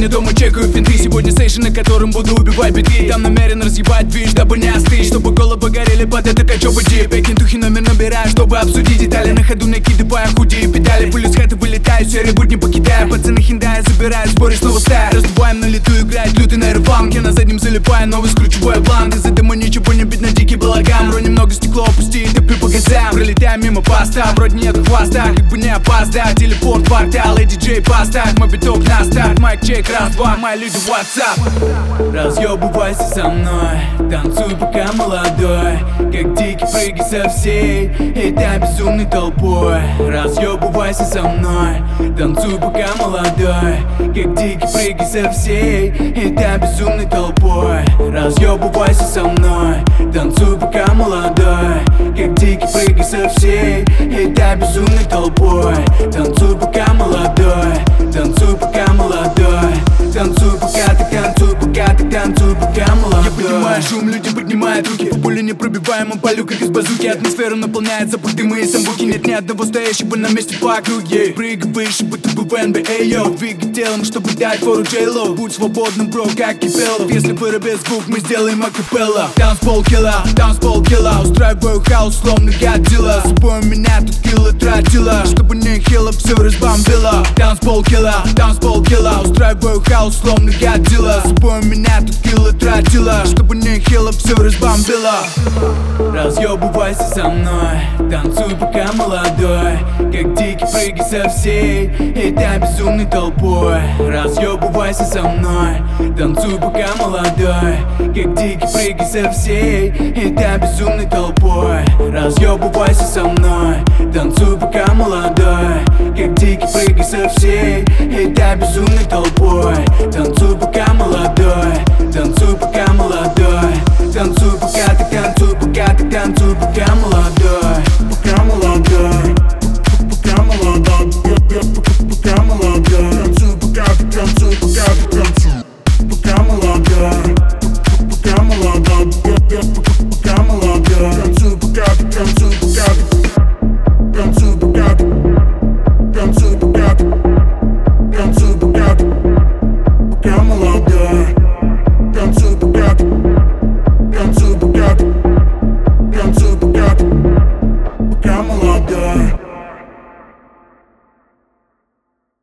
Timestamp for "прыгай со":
36.66-37.28, 44.72-45.30, 52.72-53.28, 100.66-101.28, 108.72-109.30, 116.72-117.28